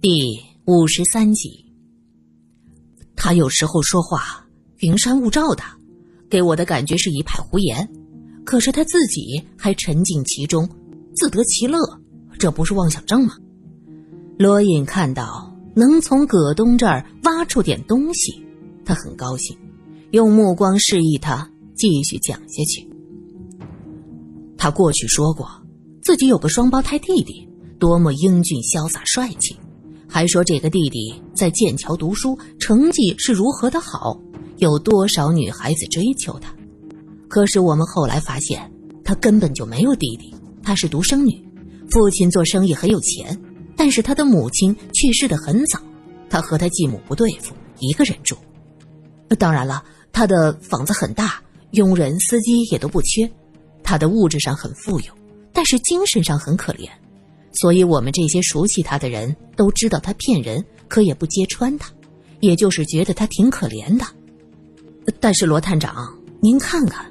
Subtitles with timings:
[0.00, 1.64] 第五十三集。
[3.16, 5.64] 他有时候说话云山雾罩的，
[6.30, 7.88] 给我的感觉是一派胡言。
[8.44, 10.68] 可是他自己还沉浸其中，
[11.16, 11.80] 自得其乐，
[12.38, 13.34] 这不是妄想症吗？
[14.38, 18.40] 罗隐看到能从葛东这儿挖出点东西，
[18.84, 19.58] 他很高兴，
[20.12, 22.88] 用目光示意他继续讲下去。
[24.56, 25.50] 他过去说过，
[26.02, 27.48] 自己有个双胞胎弟弟，
[27.80, 29.56] 多么英俊潇洒帅气。
[30.08, 34.18] 还说这个弟弟在剑桥读书，成绩是如何的好，
[34.56, 36.52] 有多少女孩子追求他。
[37.28, 38.72] 可是我们后来发现，
[39.04, 41.44] 他根本就没有弟弟，他是独生女，
[41.90, 43.38] 父亲做生意很有钱，
[43.76, 45.78] 但是他的母亲去世的很早，
[46.30, 48.34] 他和他继母不对付，一个人住。
[49.38, 51.34] 当然了，他的房子很大，
[51.72, 53.30] 佣人、司机也都不缺，
[53.82, 55.12] 他的物质上很富有，
[55.52, 56.88] 但是精神上很可怜。
[57.52, 61.90] 所以，我们这些熟悉他的人都知道他骗人，可也不揭穿他，
[62.40, 64.04] 也就是觉得他挺可怜的。
[65.18, 67.04] 但是，罗探长，您看看，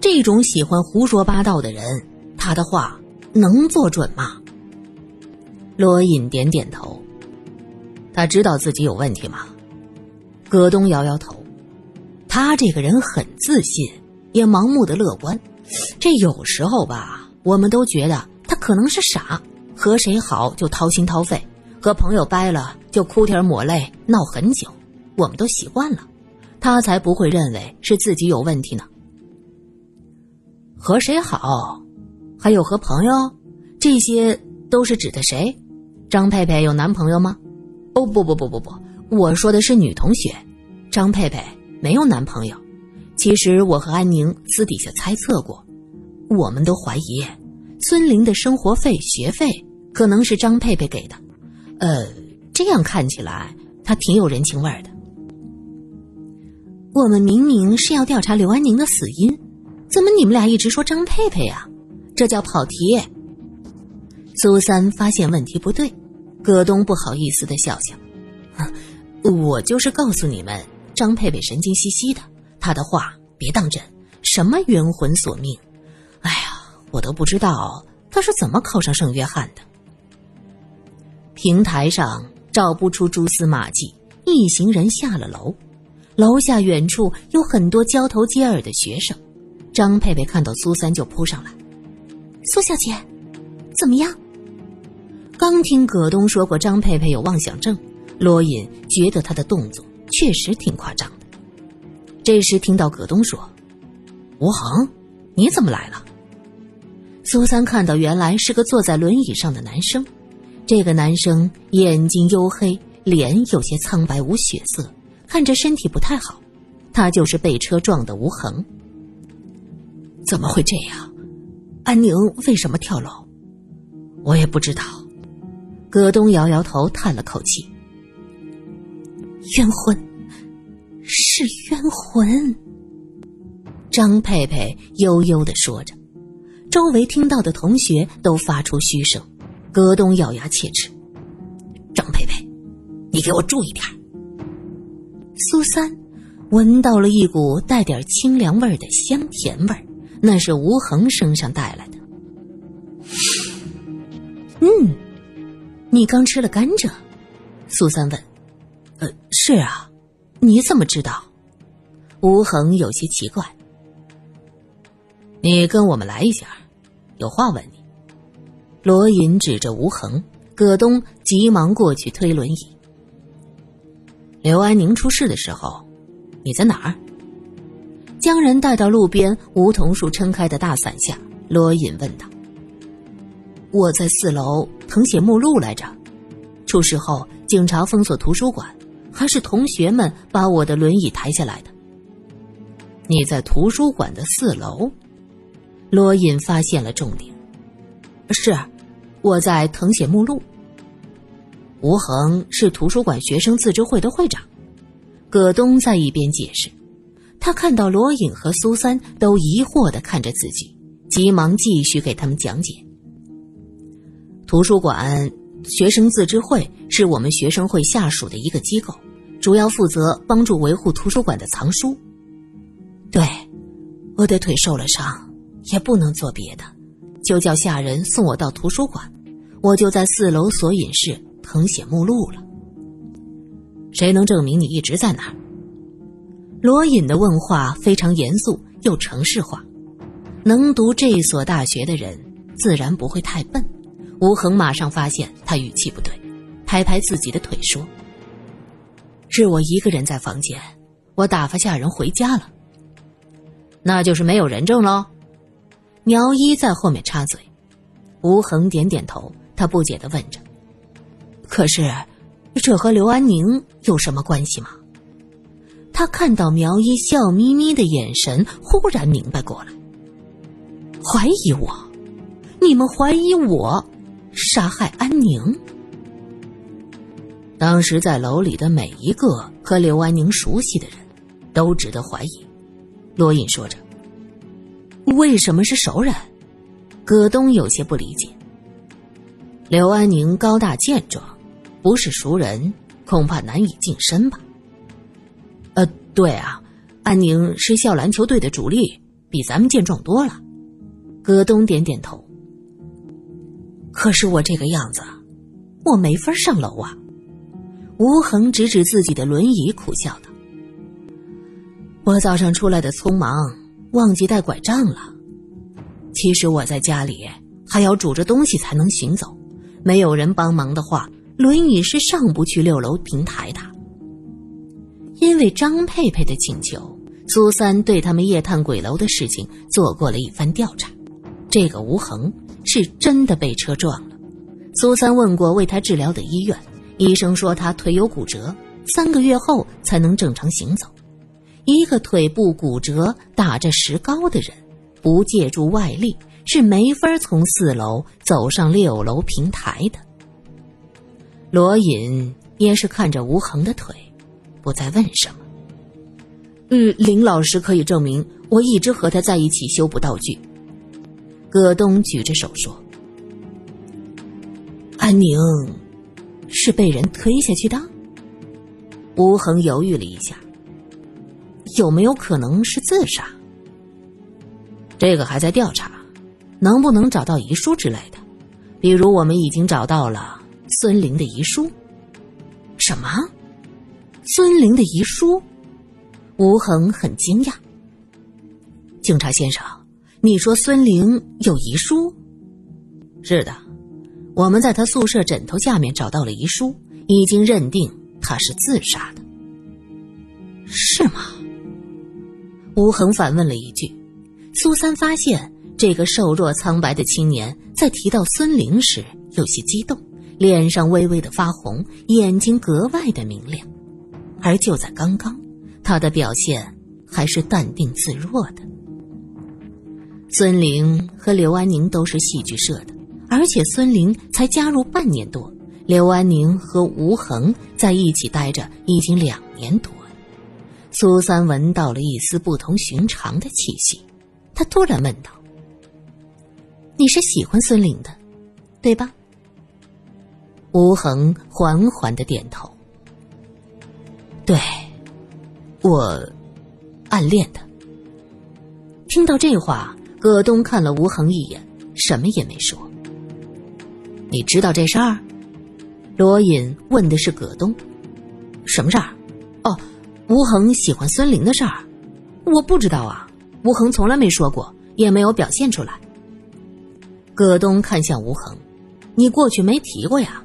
[0.00, 1.84] 这种喜欢胡说八道的人，
[2.36, 2.98] 他的话
[3.32, 4.40] 能做准吗？
[5.76, 7.00] 罗隐点点头。
[8.12, 9.46] 他知道自己有问题吗？
[10.48, 11.34] 葛东摇摇头。
[12.28, 13.88] 他这个人很自信，
[14.32, 15.38] 也盲目的乐观。
[15.98, 19.40] 这有时候吧，我们都觉得他可能是傻。
[19.76, 21.40] 和谁好就掏心掏肺，
[21.80, 24.68] 和朋友掰了就哭天抹泪闹很久，
[25.16, 25.98] 我们都习惯了，
[26.60, 28.84] 他才不会认为是自己有问题呢。
[30.78, 31.80] 和谁好，
[32.38, 33.12] 还有和朋友，
[33.80, 34.38] 这些
[34.70, 35.56] 都是指的谁？
[36.08, 37.36] 张佩佩有男朋友吗？
[37.94, 38.70] 哦不不不不不，
[39.10, 40.34] 我说的是女同学，
[40.90, 41.42] 张佩佩
[41.80, 42.56] 没有男朋友。
[43.16, 45.64] 其实我和安宁私底下猜测过，
[46.28, 47.24] 我们都怀疑。
[47.86, 49.50] 孙玲的生活费、学费
[49.92, 51.14] 可能是张佩佩给的，
[51.80, 52.06] 呃，
[52.52, 53.54] 这样看起来
[53.84, 54.90] 他挺有人情味的。
[56.94, 59.38] 我们明明是要调查刘安宁的死因，
[59.90, 61.68] 怎么你们俩一直说张佩佩呀？
[62.16, 62.98] 这叫跑题。
[64.36, 65.92] 苏三发现问题不对，
[66.42, 67.96] 葛东不好意思的笑笑
[69.30, 72.20] ：“我就是告诉你们，张佩佩神经兮兮的，
[72.58, 73.82] 他的话别当真，
[74.22, 75.54] 什么冤魂索命。”
[76.94, 79.62] 我都不知道他是怎么考上圣约翰的。
[81.34, 83.92] 平台上找不出蛛丝马迹，
[84.24, 85.52] 一行人下了楼。
[86.14, 89.18] 楼下远处有很多交头接耳的学生。
[89.72, 91.50] 张佩佩看到苏三就扑上来
[92.54, 92.94] ：“苏小姐，
[93.76, 94.14] 怎么样？”
[95.36, 97.76] 刚听葛东说过张佩佩有妄想症，
[98.20, 101.26] 罗隐觉得他的动作确实挺夸张的。
[102.22, 103.50] 这时听到葛东说
[104.38, 104.88] ：“吴恒，
[105.34, 106.00] 你怎么来了？”
[107.24, 110.04] 苏三看到，原来是个坐在轮椅上的男生。
[110.66, 114.92] 这个男生眼睛黝黑，脸有些苍白无血色，
[115.26, 116.40] 看着身体不太好。
[116.92, 118.64] 他就是被车撞的吴恒。
[120.26, 121.12] 怎么会这样？
[121.82, 122.14] 安宁
[122.46, 123.10] 为什么跳楼？
[124.22, 124.82] 我也不知道。
[125.90, 127.66] 葛东摇摇头，叹了口气
[129.56, 129.96] ：“冤魂，
[131.02, 132.54] 是冤魂。”
[133.90, 135.94] 张佩佩悠悠的说着。
[136.74, 139.22] 周围听到的同学都发出嘘声，
[139.70, 140.90] 葛东咬牙切齿
[141.94, 142.44] ：“张佩佩，
[143.12, 143.84] 你给我注意点
[145.36, 145.88] 苏三
[146.50, 149.88] 闻到了一股带点清凉味的香甜味
[150.20, 151.98] 那是吴恒身上带来的。
[154.58, 154.96] 嗯，
[155.90, 156.90] 你刚吃了甘蔗？
[157.68, 158.20] 苏三问。
[158.98, 159.88] 呃，是啊，
[160.40, 161.22] 你怎么知道？
[162.20, 163.44] 吴恒有些奇怪。
[165.40, 166.48] 你跟我们来一下。
[167.18, 167.82] 有话问你，
[168.82, 170.22] 罗隐指着吴恒，
[170.54, 172.76] 葛东急忙过去推轮椅。
[174.42, 175.84] 刘安宁出事的时候，
[176.44, 176.94] 你在哪儿？
[178.20, 181.16] 将人带到路边梧桐树撑开的大伞下，
[181.48, 182.26] 罗隐问道
[183.70, 185.84] ：“我在四楼誊写目录来着。
[186.66, 188.74] 出事后，警察封锁图书馆，
[189.12, 191.70] 还是同学们把我的轮椅抬下来的。
[193.06, 194.90] 你在图书馆的四楼？”
[195.94, 197.32] 罗隐发现了重点，
[198.30, 198.52] 是，
[199.22, 200.42] 我在誊写目录。
[201.82, 204.42] 吴恒是图书馆学生自治会的会长，
[205.30, 206.68] 葛东在一边解释。
[207.38, 210.76] 他看到罗隐和苏三都疑惑的看着自己，
[211.10, 212.74] 急忙继续给他们讲解。
[214.48, 215.30] 图书馆
[215.62, 218.92] 学生自治会是我们学生会下属的一个机构，
[219.40, 221.96] 主要负责帮助维护图书馆的藏书。
[223.12, 223.22] 对，
[224.16, 225.30] 我的腿受了伤。
[225.72, 226.64] 也不能做别的，
[227.24, 229.10] 就叫下人送我到图书馆，
[229.62, 232.42] 我就在四楼索引室誊写目录了。
[233.92, 235.34] 谁能证明你一直在那儿？
[236.60, 239.62] 罗隐的问话非常严肃又城市化。
[240.44, 242.18] 能读这所大学的人，
[242.56, 243.64] 自然不会太笨。
[244.20, 246.12] 吴恒马上发现他语气不对，
[246.66, 247.86] 拍拍自己的腿说
[249.28, 250.60] ：“是我一个人在房间，
[251.14, 252.48] 我打发下人回家了。
[253.82, 255.04] 那就是没有人证喽。”
[256.04, 257.40] 苗一在后面插嘴。
[258.22, 260.40] 吴恒点点头，他不解的问着
[261.48, 261.90] ：“可是，
[262.54, 264.68] 这和刘安宁有什么关系吗？”
[265.92, 269.72] 他看到苗一笑眯眯的眼神，忽然明白过来。
[271.04, 271.70] 怀疑我？
[272.60, 273.84] 你们怀疑我
[274.32, 275.58] 杀害安宁？
[277.58, 279.28] 当时在楼里的每一个
[279.62, 280.96] 和刘安宁熟悉的人，
[281.52, 282.46] 都值得怀疑。
[283.16, 283.76] 罗隐说着。
[285.06, 286.14] 为什么是熟人？
[287.04, 288.28] 葛东有些不理解。
[289.68, 291.22] 刘安宁高大健壮，
[291.82, 292.72] 不是熟人，
[293.04, 294.38] 恐怕难以近身吧？
[295.74, 296.62] 呃，对啊，
[297.02, 300.40] 安宁是校篮球队的主力，比咱们健壮多了。
[301.22, 302.24] 葛东点点头。
[303.92, 305.02] 可是我这个样子，
[305.84, 306.96] 我没法上楼啊！
[307.98, 310.30] 吴恒指指自己的轮椅，苦笑道
[312.04, 313.32] ：“我早上出来的匆忙，
[313.94, 314.98] 忘记带拐杖了。
[316.14, 317.24] 其实我在家里
[317.66, 319.26] 还要拄着东西才能行走，
[319.84, 323.60] 没有人帮忙的话，轮椅是上不去六楼平台的。”
[325.20, 330.90] 因为张佩佩的请求，苏三对他们夜探鬼楼的事情做过了一番调查。
[331.48, 332.32] 这个吴恒
[332.64, 334.16] 是真的被车撞了。
[334.74, 336.58] 苏三问过为他治疗的医院，
[336.98, 338.52] 医生说他腿有骨折，
[338.92, 340.88] 三个月后才能正常行走。
[341.64, 344.50] 一个腿部骨折、打着石膏的人，
[345.00, 349.98] 不借助外力是没法从四楼走上六楼平台的。
[351.50, 353.94] 罗隐也是看着吴恒的腿，
[354.62, 355.36] 不再问什么。
[356.70, 360.38] 嗯，林老师可以证明我一直和他在一起修补道具。
[361.48, 362.76] 葛东举着手说
[364.98, 365.38] ：“安宁
[366.48, 367.80] 是被人推下去的。”
[369.16, 370.36] 吴恒犹豫了一下，
[371.76, 373.26] 有没有可能是自杀？
[374.98, 375.90] 这个还在调查，
[376.58, 378.18] 能不能找到遗书之类的？
[378.80, 380.40] 比如我们已经找到了
[380.80, 381.70] 孙玲的遗书。
[382.76, 383.08] 什么？
[384.24, 385.42] 孙玲的遗书？
[386.36, 387.52] 吴恒很惊讶。
[389.02, 389.64] 警察先生。
[390.20, 392.14] 你说孙玲有遗书？
[393.22, 393.54] 是的，
[394.34, 396.74] 我们在他宿舍枕头下面找到了遗书，
[397.06, 397.90] 已经认定
[398.22, 399.22] 他是自杀的。
[400.66, 401.26] 是吗？
[402.76, 403.94] 吴恒反问了一句。
[404.54, 410.00] 苏三发现这个瘦弱苍白的青年在提到孙玲时有些激动，
[410.38, 413.66] 脸上微微的发红，眼睛格外的明亮。
[414.40, 415.36] 而就在刚刚，
[415.82, 418.62] 他的表现还是淡定自若的。
[420.30, 422.94] 孙玲和刘安宁都是戏剧社的，
[423.28, 425.52] 而且孙玲才加入半年多，
[425.86, 429.90] 刘安宁和吴恒在一起待着已经两年多。
[430.96, 434.00] 苏三闻到了一丝不同寻常的气息，
[434.54, 435.30] 他突然问道
[436.96, 438.14] ：“你是喜欢孙玲的，
[438.80, 439.12] 对吧？”
[440.70, 442.70] 吴恒缓缓的点头
[444.46, 444.56] ：“对，
[445.82, 446.16] 我
[447.08, 447.60] 暗恋他。”
[449.08, 449.94] 听到这话。
[450.20, 451.62] 葛东看了吴恒一眼，
[451.94, 452.78] 什么也没说。
[454.30, 455.18] 你知道这事儿？
[456.16, 457.74] 罗隐问的是葛东。
[458.64, 459.12] 什么事儿？
[459.64, 459.78] 哦，
[460.28, 461.84] 吴恒喜欢孙玲的事儿。
[462.44, 463.26] 我不知道啊，
[463.64, 465.98] 吴恒从来没说过，也没有表现出来。
[467.34, 468.56] 葛东看向吴恒，
[469.14, 470.44] 你过去没提过呀？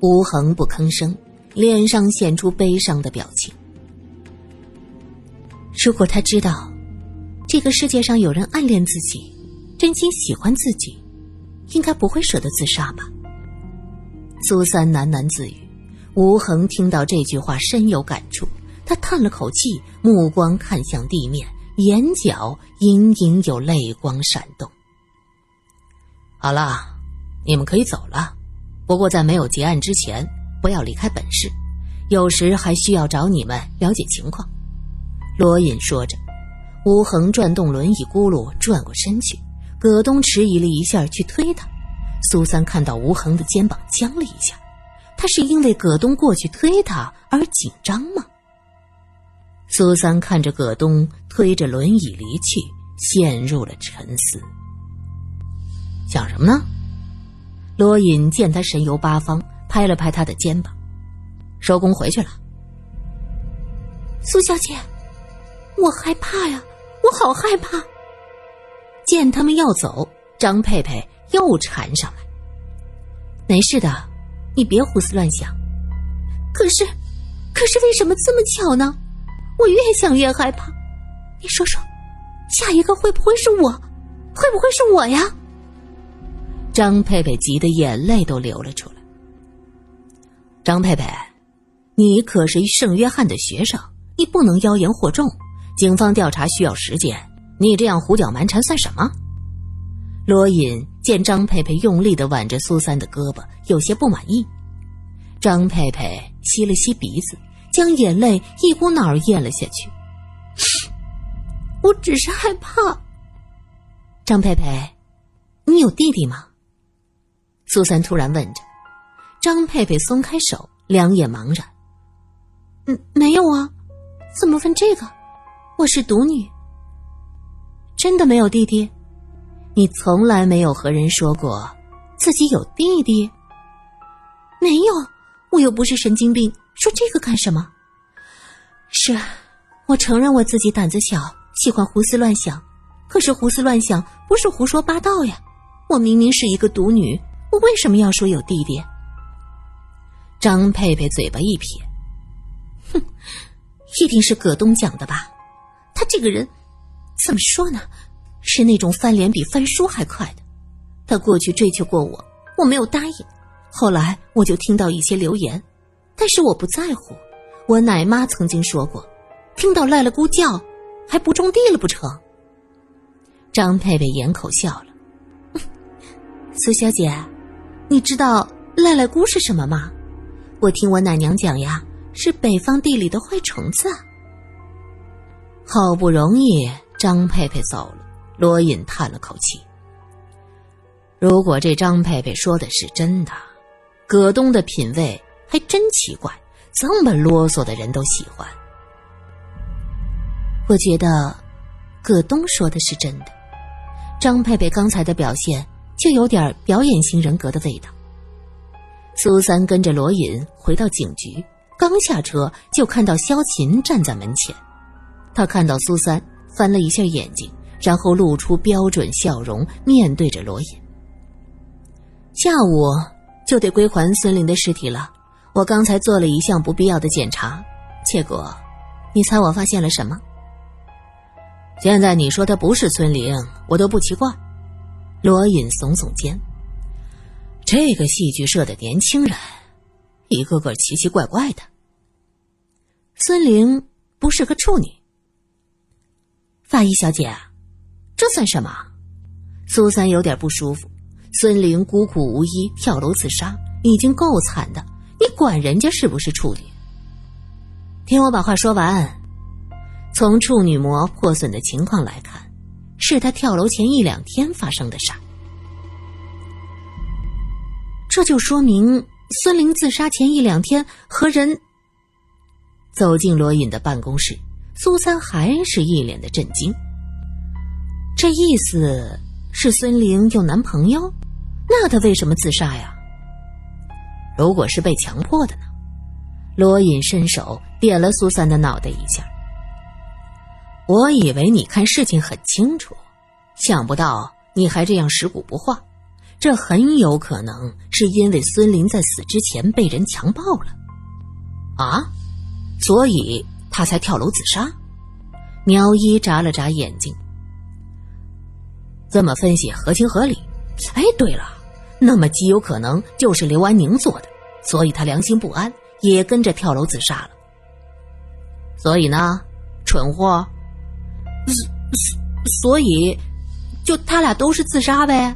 [0.00, 1.16] 吴恒不吭声，
[1.54, 3.52] 脸上显出悲伤的表情。
[5.84, 6.70] 如果他知道。
[7.46, 9.32] 这个世界上有人暗恋自己，
[9.78, 10.98] 真心喜欢自己，
[11.68, 13.04] 应该不会舍得自杀吧？
[14.48, 15.54] 苏三喃喃自语。
[16.14, 18.48] 吴恒听到这句话深有感触，
[18.86, 24.70] 他叹了口气，目光看向地面，眼角隐隐有泪光闪动。
[26.38, 26.78] 好了，
[27.46, 28.34] 你们可以走了，
[28.86, 30.26] 不过在没有结案之前，
[30.62, 31.50] 不要离开本市，
[32.10, 34.48] 有时还需要找你们了解情况。”
[35.38, 36.16] 罗隐说着。
[36.86, 39.38] 吴恒转动轮椅轱辘，转过身去。
[39.80, 41.66] 葛东迟疑了一下，去推他。
[42.30, 44.54] 苏三看到吴恒的肩膀僵了一下，
[45.16, 48.22] 他是因为葛东过去推他而紧张吗？
[49.76, 52.60] 苏三看着葛东推着轮椅离去，
[52.96, 54.40] 陷入了沉思。
[56.08, 56.62] 想什么呢？
[57.76, 60.72] 罗隐见他神游八方，拍了拍他的肩膀
[61.58, 62.28] ：“收工回去了。”
[64.22, 64.76] 苏小姐，
[65.76, 66.62] 我害怕呀，
[67.02, 67.82] 我好害怕。
[69.04, 72.22] 见他们要走，张佩佩又缠上来
[73.48, 73.92] ：“没事的，
[74.54, 75.52] 你别胡思乱想。”
[76.54, 76.86] 可是，
[77.52, 78.96] 可是为什么这么巧呢？
[79.58, 80.70] 我越想越害怕。
[81.40, 81.80] 你说说，
[82.50, 83.70] 下一个会不会是我？
[84.34, 85.22] 会不会是我呀？
[86.72, 88.96] 张佩佩急得眼泪都流了出来。
[90.64, 91.04] 张佩佩，
[91.94, 93.78] 你可是圣约翰的学生，
[94.18, 95.28] 你不能妖言惑众。
[95.76, 97.16] 警方调查需要时间，
[97.60, 99.10] 你这样胡搅蛮缠算什么？
[100.26, 104.44] 罗隐见张佩佩用力的挽着苏三的胳膊，有些不满意。
[105.40, 107.36] 张佩佩吸了吸鼻子，
[107.74, 109.90] 将眼泪一股脑儿咽了下去。
[111.82, 112.70] 我只是害怕。
[114.24, 114.62] 张佩佩，
[115.64, 116.46] 你有弟弟吗？
[117.66, 118.62] 苏三突然问着。
[119.42, 121.66] 张佩佩松开手，两眼茫然。
[122.86, 123.68] 嗯，没有啊，
[124.40, 125.06] 怎么问这个？
[125.76, 126.48] 我是独女。
[127.96, 128.88] 真的没有弟弟？
[129.74, 131.68] 你从来没有和人说过
[132.16, 133.28] 自己有弟弟？
[134.60, 134.94] 没有。
[135.50, 137.66] 我又不是神经病，说这个干什么？
[138.90, 139.18] 是，
[139.86, 141.20] 我承认我自己胆子小，
[141.54, 142.62] 喜欢胡思乱想。
[143.08, 145.38] 可是胡思乱想不是胡说八道呀！
[145.88, 147.20] 我明明是一个独女，
[147.52, 148.82] 我为什么要说有弟弟？
[150.40, 151.86] 张佩佩嘴巴一撇，
[152.92, 153.02] 哼，
[154.00, 155.28] 一定是葛东讲的吧？
[155.94, 156.48] 他这个人，
[157.24, 157.80] 怎么说呢？
[158.42, 160.42] 是那种翻脸比翻书还快的。
[161.06, 162.24] 他过去追求过我，
[162.58, 163.14] 我没有答应。
[163.70, 165.62] 后来我就听到一些流言，
[166.16, 167.14] 但是我不在乎。
[167.66, 169.04] 我奶妈曾经说过，
[169.56, 170.60] 听到赖了姑叫，
[171.08, 172.08] 还不种地了不成？
[173.52, 174.86] 张佩佩掩口笑了。
[176.52, 177.10] 苏小姐，
[177.88, 179.90] 你知道赖赖姑是什么吗？
[180.60, 183.88] 我听我奶娘讲呀，是北方地里的坏虫子。
[185.66, 187.98] 好不容易张佩佩走了，
[188.36, 189.58] 罗隐叹了口气。
[191.18, 193.32] 如果这张佩佩说的是真的。
[194.06, 195.20] 葛东的品味
[195.54, 196.32] 还真奇怪，
[196.72, 198.44] 这么啰嗦的人都喜欢。
[200.68, 201.32] 我觉得，
[202.02, 203.26] 葛东说的是真的。
[204.20, 205.64] 张佩佩刚才的表现
[205.96, 207.88] 就有点表演型人格的味道。
[209.16, 211.44] 苏三跟着罗隐回到警局，
[211.78, 214.52] 刚下车就看到萧琴站在门前。
[215.36, 216.20] 他看到苏三，
[216.56, 217.48] 翻了一下眼睛，
[217.80, 220.66] 然后露出标准笑容，面对着罗隐。
[222.34, 223.14] 下午。
[223.46, 225.10] 就得归还孙林的尸体了。
[225.54, 227.64] 我刚才做了一项不必要的检查，
[228.04, 228.52] 结果，
[229.14, 230.20] 你猜我发现了什么？
[231.80, 233.32] 现在你说他不是孙林，
[233.68, 234.28] 我都不奇怪。
[235.22, 236.36] 罗隐耸耸肩，
[237.64, 239.36] 这个戏剧社的年轻人，
[240.26, 241.62] 一个个奇奇怪怪的。
[243.14, 243.86] 孙玲
[244.18, 244.88] 不是个处女。
[246.64, 247.32] 法医小姐，
[248.16, 248.70] 这算什么？
[249.68, 250.90] 苏三有点不舒服。
[251.40, 254.84] 孙玲孤苦无依，跳楼自杀，已经够惨的。
[255.20, 256.60] 你管人家是不是处女？
[258.06, 259.20] 听我把话说完。
[260.14, 262.40] 从处女膜破损的情况来看，
[262.98, 265.18] 是她跳楼前一两天发生的事儿。
[268.08, 269.04] 这就说明
[269.42, 271.58] 孙玲自杀前一两天和人
[272.92, 274.38] 走进罗隐的办公室。
[274.76, 276.74] 苏三还是一脸的震惊。
[278.16, 279.18] 这意思
[279.52, 281.12] 是孙玲有男朋友？
[281.68, 282.94] 那他为什么自杀呀？
[284.36, 285.62] 如果是被强迫的呢？
[286.56, 289.24] 罗隐伸手点了苏三的脑袋一下。
[290.86, 292.94] 我以为你看事情很清楚，
[293.56, 295.80] 想不到你还这样食古不化。
[296.38, 300.66] 这很有可能是因为孙林在死之前被人强暴了，
[301.78, 302.04] 啊，
[302.80, 304.70] 所以他才跳楼自杀。
[305.64, 307.14] 苗一眨了眨眼睛，
[309.10, 310.38] 这么分析合情合理。
[310.94, 311.44] 哎，对了。
[311.98, 314.28] 那么极有可能就是刘安宁做的，
[314.62, 317.30] 所以他良心不安，也跟着跳楼自杀了。
[318.76, 319.40] 所以呢，
[319.86, 320.46] 蠢货，
[321.46, 321.70] 所
[322.60, 323.18] 所以
[323.84, 325.34] 就他俩都是自杀呗。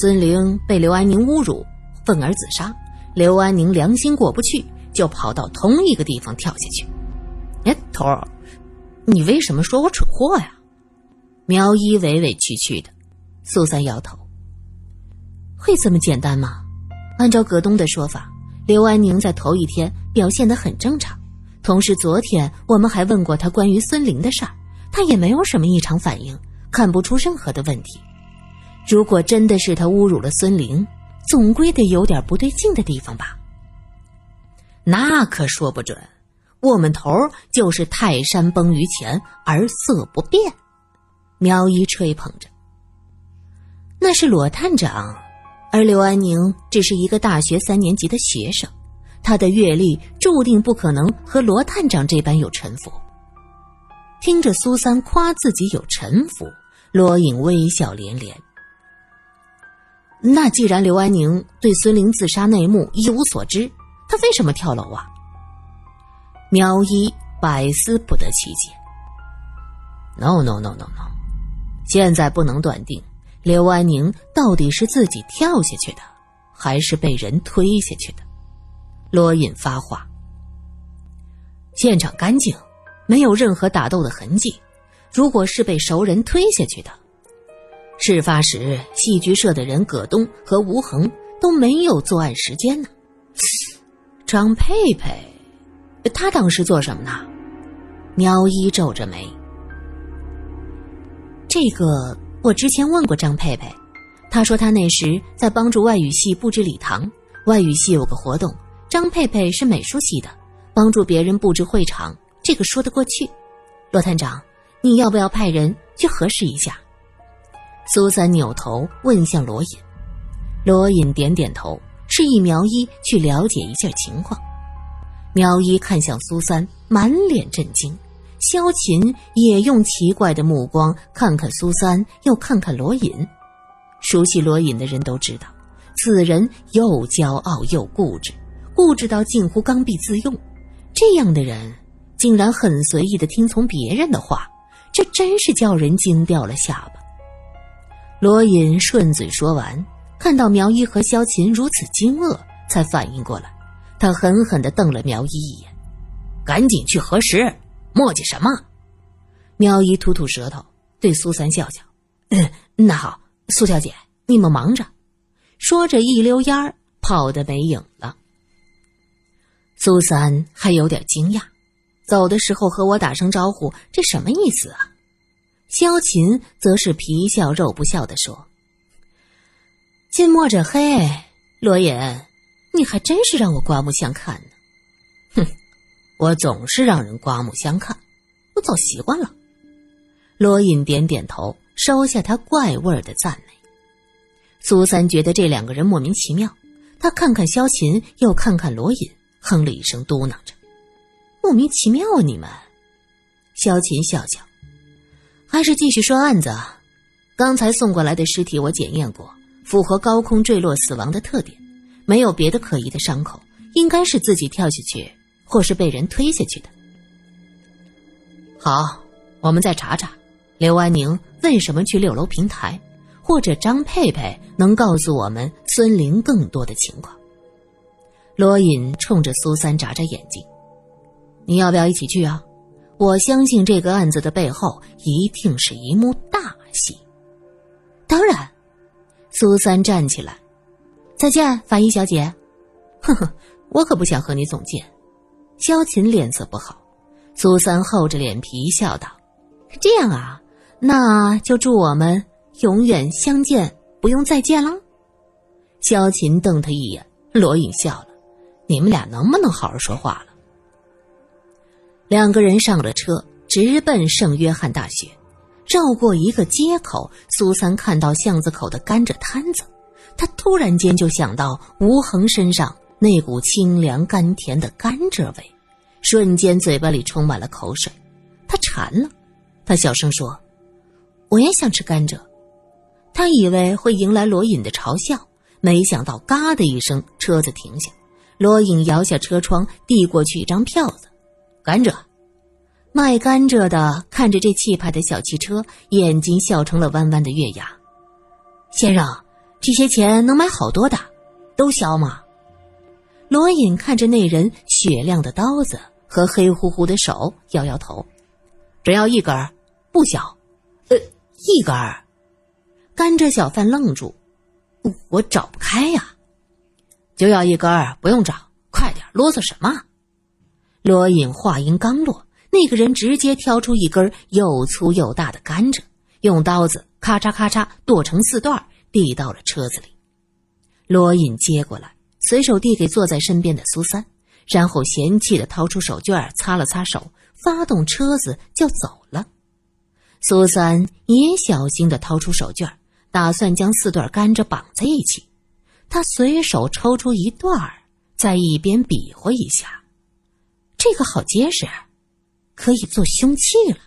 [0.00, 1.64] 孙玲被刘安宁侮辱，
[2.04, 2.74] 愤而自杀。
[3.14, 6.86] 刘安宁良心过不去，就跑到同一个地方跳下去。
[7.64, 8.28] 哎，头儿，
[9.06, 10.52] 你为什么说我蠢货呀？
[11.46, 12.90] 苗一委委屈屈的，
[13.42, 14.18] 苏三摇头。
[15.58, 16.62] 会这么简单吗？
[17.18, 18.30] 按照葛东的说法，
[18.64, 21.18] 刘安宁在头一天表现得很正常。
[21.62, 24.52] 同时，昨天我们还问过他关于孙玲的事儿，
[24.92, 26.38] 他也没有什么异常反应，
[26.70, 28.00] 看不出任何的问题。
[28.88, 30.86] 如果真的是他侮辱了孙玲，
[31.28, 33.36] 总归得有点不对劲的地方吧？
[34.84, 35.98] 那可说不准。
[36.60, 37.10] 我们头
[37.52, 40.52] 就是泰山崩于前而色不变。
[41.38, 42.48] 苗一吹捧着。
[44.00, 45.14] 那是罗探长，
[45.70, 46.36] 而刘安宁
[46.70, 48.68] 只是一个大学三年级的学生，
[49.22, 52.90] 他的阅历注定不可能和罗探长这般有沉浮。
[54.20, 56.46] 听着苏三夸自己有沉浮，
[56.90, 58.36] 罗隐微笑连连。
[60.20, 63.70] 那既然刘安宁对孙玲自杀内幕一无所知，
[64.08, 65.06] 他为什么跳楼啊？
[66.50, 68.72] 苗一百思不得其解。
[70.16, 71.06] No no no no no，
[71.86, 73.00] 现在不能断定
[73.48, 76.02] 刘安宁到底是自己跳下去的，
[76.52, 78.18] 还是被人推下去的。
[79.10, 80.06] 罗隐发话：
[81.74, 82.54] 现场干净。
[83.06, 84.54] 没有任何打斗的痕迹，
[85.10, 86.90] 如果是被熟人推下去的，
[87.96, 92.88] 事发时戏剧社的人葛东和吴恒都没有作案时间呢。
[94.26, 95.24] 张佩佩，
[96.12, 97.26] 他当时做什么呢？
[98.14, 99.26] 苗一皱着眉。
[101.48, 103.68] 这个我之前问过张佩佩，
[104.30, 107.10] 她说她那时在帮助外语系布置礼堂，
[107.46, 108.54] 外语系有个活动，
[108.88, 110.28] 张佩佩是美术系的，
[110.72, 112.16] 帮助别人布置会场。
[112.42, 113.28] 这个说得过去，
[113.90, 114.40] 罗探长，
[114.80, 116.78] 你要不要派人去核实一下？
[117.92, 119.68] 苏三扭头问向罗隐，
[120.64, 124.40] 罗隐点点头，示意苗一去了解一下情况。
[125.34, 127.98] 苗一看向苏三，满脸震惊。
[128.40, 133.26] 萧琴也用奇怪的目光看看苏三，又看看罗隐。
[134.00, 135.46] 熟悉罗隐的人都知道，
[135.96, 138.32] 此人又骄傲又固执，
[138.74, 140.36] 固执到近乎刚愎自用。
[140.94, 141.74] 这样的人。
[142.18, 144.50] 竟然很随意的听从别人的话，
[144.92, 147.00] 这真是叫人惊掉了下巴。
[148.20, 149.86] 罗隐顺嘴说完，
[150.18, 152.36] 看到苗一和萧琴如此惊愕，
[152.68, 153.48] 才反应过来，
[154.00, 155.70] 他狠狠的瞪了苗一一眼
[156.44, 157.54] ：“赶紧去核实，
[157.92, 158.50] 磨叽什么？”
[159.56, 160.64] 苗一吐吐舌头，
[161.00, 161.82] 对苏三笑笑
[162.30, 163.94] ：“嗯，那好，苏小姐，
[164.26, 164.86] 你们忙着。”
[165.58, 168.16] 说着一溜烟儿跑得没影了。
[169.76, 171.42] 苏三还有点惊讶。
[172.06, 174.92] 走的时候和我打声招呼，这什么意思啊？
[175.68, 178.46] 萧琴则是皮笑肉不笑的说
[180.10, 181.06] ：“近墨者黑，
[181.60, 181.94] 罗隐，
[182.72, 184.48] 你还真是让我刮目相看呢。”
[186.18, 187.96] 我总是让人刮目相看，
[188.56, 189.32] 我早习惯了。
[190.36, 193.52] 罗隐点点头，收下他怪味的赞美。
[194.58, 196.52] 苏三觉得这两个人莫名其妙，
[196.98, 198.98] 他看看萧琴，又看看罗隐，
[199.38, 200.52] 哼了一声，嘟囔着。
[201.40, 202.20] 莫名其妙啊！
[202.20, 202.50] 你们，
[203.54, 204.40] 萧琴笑笑，
[205.46, 206.52] 还是继续说案子。
[207.36, 209.32] 刚才送过来的尸体我检验过，
[209.64, 211.56] 符合高空坠落死亡的特点，
[212.06, 213.40] 没有别的可疑的伤口，
[213.74, 215.08] 应该是自己跳下去，
[215.48, 216.68] 或是被人推下去的。
[218.60, 219.00] 好，
[219.40, 220.12] 我们再查查
[220.58, 222.78] 刘安宁为什么去六楼平台，
[223.22, 227.16] 或者张佩佩能告诉我们孙玲更多的情况。
[228.36, 230.42] 罗隐冲着苏三眨眨眼睛。
[231.44, 232.42] 你要不要一起去啊？
[232.98, 236.98] 我相信这个案子的背后一定是一幕大戏。
[238.08, 238.50] 当然，
[239.30, 240.36] 苏三站起来，
[241.16, 242.34] 再见，法医小姐。
[243.00, 243.32] 呵呵，
[243.68, 244.84] 我可不想和你总见。
[245.58, 246.76] 萧琴脸色不好，
[247.34, 249.08] 苏三厚着脸皮笑道
[249.80, 250.40] ：“这样啊，
[250.80, 252.24] 那就祝我们
[252.60, 254.70] 永远相见，不用再见了。”
[255.80, 258.06] 萧琴瞪他一眼，罗隐笑了
[258.66, 260.32] ：“你们俩能不能好好说话了？”
[262.08, 265.08] 两个人上了车，直奔圣约翰大学。
[265.66, 269.62] 绕过一个街口，苏三看到巷子口的甘蔗摊子，
[270.16, 275.52] 他突然间就想到吴恒身上那股清凉甘甜的甘蔗味，
[276.02, 277.92] 瞬间嘴巴里充满了口水。
[278.46, 279.08] 他馋了，
[279.64, 280.38] 他小声说
[281.28, 282.18] ：“我也想吃甘蔗。”
[283.14, 285.28] 他以为会迎来罗隐的嘲笑，
[285.60, 287.90] 没想到“嘎”的一声，车子停下，
[288.38, 291.08] 罗隐摇下车窗，递过去一张票子。
[291.62, 291.94] 甘蔗，
[292.92, 297.70] 卖甘蔗的看着这气派的小汽车，眼睛笑成了弯弯的月牙。
[298.72, 299.04] 先生，
[299.60, 300.96] 这些钱能买好多的，
[301.56, 302.20] 都削吗？
[303.28, 308.06] 罗隐看着那人雪亮的刀子和黑乎乎的手，摇摇头，
[308.82, 309.34] 只要一根，
[309.92, 310.36] 不小。
[310.88, 311.74] 呃，一根。
[312.94, 314.14] 甘蔗小贩愣住，
[315.08, 316.14] 我找不开呀，
[317.16, 318.34] 就要一根，不用找，
[318.70, 319.82] 快点，啰嗦什么？
[320.82, 325.82] 罗隐话音刚落，那个人直接挑出一根又粗又大的甘蔗，
[326.22, 329.88] 用刀子咔嚓咔嚓剁成四段，递到了车子里。
[330.86, 334.04] 罗隐接过来，随手递给坐在身边的苏三，
[334.46, 339.26] 然后嫌弃的掏出手绢擦了擦手，发动车子就走了。
[340.20, 342.70] 苏三也小心的掏出手绢，
[343.10, 345.28] 打算将四段甘蔗绑在一起。
[345.88, 347.72] 他随手抽出一段，
[348.16, 349.84] 在一边比划一下，
[350.76, 351.66] 这个好结实，
[352.54, 353.78] 可以做凶器了。